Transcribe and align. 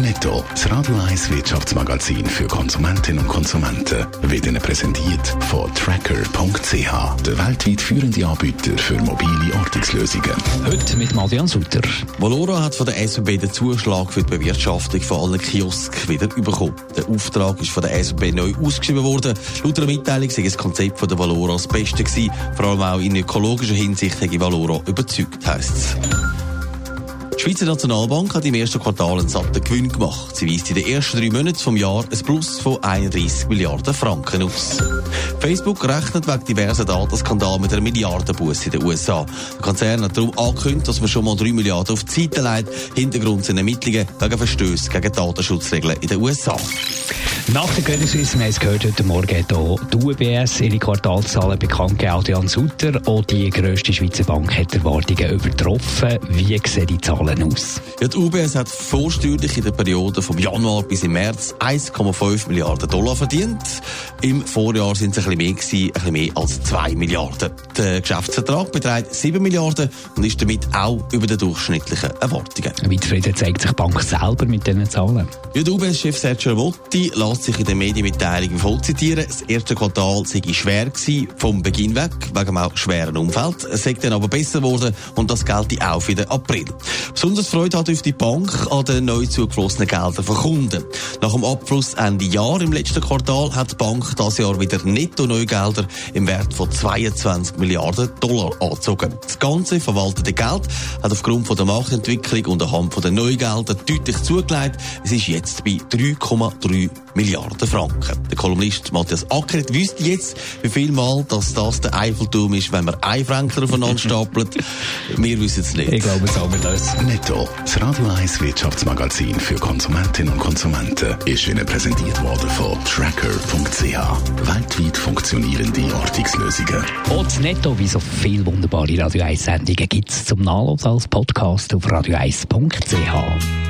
Netto, 0.00 0.44
das 0.50 0.70
Radio 0.70 0.96
1 0.96 1.30
Wirtschaftsmagazin 1.30 2.24
für 2.24 2.46
Konsumentinnen 2.46 3.22
und 3.22 3.28
Konsumenten, 3.28 4.06
wird 4.22 4.46
Ihnen 4.46 4.60
präsentiert 4.60 5.36
von 5.48 5.72
Tracker.ch, 5.74 7.22
der 7.22 7.38
weltweit 7.38 7.80
führende 7.80 8.26
Anbieter 8.26 8.76
für 8.78 8.94
mobile 8.94 9.54
Ortungslösungen. 9.58 10.32
Heute 10.64 10.96
mit 10.96 11.16
Adrian 11.16 11.46
Sutter. 11.46 11.80
Valora 12.18 12.62
hat 12.62 12.74
von 12.74 12.86
der 12.86 12.96
SBB 12.96 13.38
den 13.38 13.52
Zuschlag 13.52 14.12
für 14.12 14.22
die 14.22 14.38
Bewirtschaftung 14.38 15.02
von 15.02 15.30
allen 15.30 15.40
Kiosken 15.40 16.08
wieder 16.08 16.28
bekommen. 16.28 16.74
Der 16.96 17.08
Auftrag 17.08 17.60
ist 17.60 17.70
von 17.70 17.82
der 17.82 17.92
SBB 18.02 18.32
neu 18.32 18.54
ausgeschrieben 18.64 19.04
worden. 19.04 19.34
Laut 19.62 19.78
einer 19.78 19.86
Mitteilung 19.86 20.30
sei 20.30 20.42
das 20.42 20.56
Konzept 20.56 20.98
von 20.98 21.08
der 21.08 21.18
Valora 21.18 21.52
das 21.54 21.68
Beste 21.68 22.02
gewesen. 22.04 22.32
Vor 22.56 22.66
allem 22.66 22.82
auch 22.82 23.00
in 23.00 23.16
ökologischer 23.16 23.74
Hinsicht 23.74 24.20
hätte 24.20 24.40
Valora 24.40 24.80
überzeugt, 24.86 25.46
heisst 25.46 25.76
es. 25.76 25.96
Die 27.40 27.46
Schweizer 27.46 27.64
Nationalbank 27.64 28.34
hat 28.34 28.44
im 28.44 28.52
ersten 28.52 28.78
Quartal 28.78 29.18
einen 29.18 29.28
satten 29.30 29.64
Gewinn 29.64 29.88
gemacht. 29.88 30.36
Sie 30.36 30.46
weist 30.46 30.68
in 30.68 30.74
den 30.74 30.86
ersten 30.86 31.16
drei 31.16 31.30
Monaten 31.30 31.58
vom 31.58 31.74
Jahr 31.74 32.04
ein 32.04 32.18
Plus 32.18 32.60
von 32.60 32.84
31 32.84 33.48
Milliarden 33.48 33.94
Franken 33.94 34.42
aus. 34.42 34.76
Facebook 35.40 35.88
rechnet 35.88 36.26
wegen 36.26 36.44
diverser 36.44 36.84
Datenskandale 36.84 37.58
mit 37.58 37.72
einer 37.72 37.80
Milliardenbuße 37.80 38.66
in 38.66 38.70
den 38.72 38.84
USA. 38.84 39.24
Der 39.54 39.62
Konzern 39.62 40.02
hat 40.02 40.16
darum 40.16 40.36
angekündigt, 40.38 40.86
dass 40.86 41.00
man 41.00 41.08
schon 41.08 41.24
mal 41.24 41.34
3 41.34 41.52
Milliarden 41.52 41.94
auf 41.94 42.04
die 42.04 42.22
Seite 42.22 42.42
legt. 42.42 42.68
Hintergrund 42.94 43.46
sind 43.46 43.56
Ermittlungen 43.56 44.06
wegen 44.18 44.38
Verstöße 44.38 44.90
gegen 44.90 45.12
Datenschutzregeln 45.12 45.96
in 46.02 46.08
den 46.08 46.20
USA. 46.20 46.56
Nach 47.52 47.72
der 47.74 47.82
Credit 47.82 48.08
Suisse, 48.08 48.34
wir 48.34 48.44
haben 48.44 48.50
es 48.50 48.60
gehört, 48.60 48.84
heute 48.84 49.02
Morgen 49.02 49.36
hat 49.36 49.52
auch 49.52 49.80
die 49.92 49.96
UBS 49.96 50.60
ihre 50.60 50.78
Quartalszahlen 50.78 51.58
bekannt 51.58 51.98
gegeben. 51.98 52.12
Adrian 52.12 52.46
Sutter, 52.46 53.00
auch 53.06 53.24
die 53.24 53.50
grösste 53.50 53.92
Schweizer 53.92 54.24
Bank, 54.24 54.56
hat 54.56 54.74
Erwartungen 54.74 55.30
übertroffen. 55.30 56.18
Wie 56.28 56.60
sehen 56.64 56.86
die 56.86 56.98
Zahlen 56.98 57.42
aus? 57.42 57.80
Ja, 58.00 58.08
die 58.08 58.16
UBS 58.16 58.54
hat 58.54 58.68
vorsteuerlich 58.68 59.56
in 59.56 59.64
der 59.64 59.72
Periode 59.72 60.22
vom 60.22 60.38
Januar 60.38 60.82
bis 60.82 61.02
im 61.02 61.12
März 61.12 61.54
1,5 61.58 62.48
Milliarden 62.48 62.88
Dollar 62.88 63.16
verdient. 63.16 63.62
Im 64.22 64.44
Vorjahr 64.44 64.94
sind 64.94 65.16
es 65.16 65.26
ein 65.26 65.38
bisschen 65.38 65.38
mehr 65.38 65.52
gewesen, 65.54 65.86
ein 65.86 65.92
bisschen 65.92 66.12
mehr 66.12 66.30
als 66.34 66.62
2 66.64 66.94
Milliarden. 66.94 67.52
Der 67.78 68.02
Geschäftsvertrag 68.02 68.70
beträgt 68.70 69.14
7 69.14 69.42
Milliarden 69.42 69.88
und 70.14 70.24
ist 70.24 70.42
damit 70.42 70.60
auch 70.74 71.02
über 71.10 71.26
den 71.26 71.38
durchschnittlichen 71.38 72.10
Erwartungen. 72.20 72.72
Wie 72.86 73.00
zufrieden 73.00 73.34
zeigt 73.34 73.62
sich 73.62 73.70
die 73.70 73.76
Bank 73.76 73.98
selber 74.02 74.44
mit 74.44 74.66
diesen 74.66 74.88
Zahlen? 74.90 75.26
Ja, 75.54 75.62
der 75.62 75.72
UBS-Chef 75.72 76.18
Sergio 76.18 76.54
Votti 76.54 77.10
lässt 77.14 77.44
sich 77.44 77.58
in 77.58 77.64
der 77.64 77.74
Medienmitteilung 77.74 78.58
voll 78.58 78.82
zitieren. 78.82 79.24
Das 79.26 79.40
erste 79.42 79.74
Quartal 79.74 80.26
sei 80.26 80.42
schwer 80.52 80.90
gewesen, 80.90 81.28
vom 81.38 81.62
Beginn 81.62 81.94
weg, 81.94 82.12
wegen 82.34 82.58
auch 82.58 82.76
schweren 82.76 83.16
Umfeld. 83.16 83.64
Es 83.72 83.84
sei 83.84 83.94
dann 83.94 84.12
aber 84.12 84.28
besser 84.28 84.60
geworden 84.60 84.94
und 85.14 85.30
das 85.30 85.46
gelte 85.46 85.78
auch 85.90 86.00
für 86.00 86.14
den 86.14 86.28
April. 86.28 86.66
Besonders 87.14 87.48
Freude 87.48 87.78
hat 87.78 87.88
auf 87.88 88.02
die 88.02 88.12
Bank 88.12 88.52
an 88.70 88.84
den 88.84 89.06
neu 89.06 89.24
zugeflossenen 89.24 89.88
Geldern 89.88 90.24
von 90.24 90.36
Kunden. 90.36 90.84
Nach 91.22 91.32
dem 91.32 91.44
Abfluss 91.44 91.94
Ende 91.94 92.26
Jahr 92.26 92.60
im 92.60 92.72
letzten 92.72 93.00
Quartal 93.00 93.54
hat 93.54 93.72
die 93.72 93.76
Bank 93.76 94.09
das 94.14 94.38
Jahr 94.38 94.58
wieder 94.60 94.78
Netto-Neugelder 94.84 95.86
im 96.14 96.26
Wert 96.26 96.52
von 96.54 96.70
22 96.70 97.58
Milliarden 97.58 98.10
Dollar 98.20 98.50
angezogen. 98.60 99.14
Das 99.22 99.38
ganze 99.38 99.80
verwaltete 99.80 100.32
Geld 100.32 100.62
hat 101.02 101.12
aufgrund 101.12 101.46
von 101.46 101.56
der 101.56 101.66
Marktentwicklung 101.66 102.52
und 102.52 102.62
anhand 102.62 102.94
von 102.94 103.02
den 103.02 103.14
Neugeldern 103.14 103.76
deutlich 103.86 104.22
zugelegt. 104.22 104.76
Es 105.04 105.12
ist 105.12 105.28
jetzt 105.28 105.64
bei 105.64 105.78
3,3 105.90 106.90
Milliarden 107.14 107.68
Franken. 107.68 108.18
Der 108.28 108.36
Kolumnist 108.36 108.92
Matthias 108.92 109.26
Ackert 109.30 109.72
wüsste 109.72 110.02
jetzt, 110.04 110.36
wie 110.62 110.68
viel 110.68 110.92
Mal 110.92 111.24
dass 111.28 111.54
das 111.54 111.80
der 111.80 111.94
Eiffelturm 111.94 112.54
ist, 112.54 112.72
wenn 112.72 112.84
man 112.84 112.96
ein 113.02 113.24
Franken 113.24 113.64
aufeinander 113.64 113.98
stapelt. 113.98 114.56
Wir 115.16 115.40
wissen 115.40 115.60
es 115.60 115.74
nicht. 115.74 115.92
Ich 115.92 116.02
glaube, 116.02 116.26
sagen 116.28 116.52
wir 116.52 116.60
das. 116.60 117.00
Netto, 117.02 117.48
das 117.60 117.80
Radio 117.80 118.08
1 118.08 118.40
Wirtschaftsmagazin 118.40 119.38
für 119.38 119.56
Konsumentinnen 119.56 120.32
und 120.32 120.38
Konsumenten, 120.38 121.16
ist 121.26 121.46
Ihnen 121.48 121.66
präsentiert 121.66 122.22
worden 122.22 122.48
von 122.50 122.78
Tracker.ch. 122.84 123.82
Weltweit 123.82 124.96
funktionierende 124.96 125.94
Ortungslösungen. 125.94 126.84
Und 127.10 127.26
das 127.26 127.40
Netto, 127.40 127.78
wie 127.78 127.88
so 127.88 128.00
viele 128.00 128.46
wunderbare 128.46 128.98
Radio 128.98 129.24
1 129.24 129.44
Sendungen, 129.44 129.88
gibt 129.88 130.10
es 130.10 130.24
zum 130.24 130.40
Nachladen 130.40 130.86
als 130.86 131.08
Podcast 131.08 131.74
auf 131.74 131.86
radio1.ch. 131.86 133.69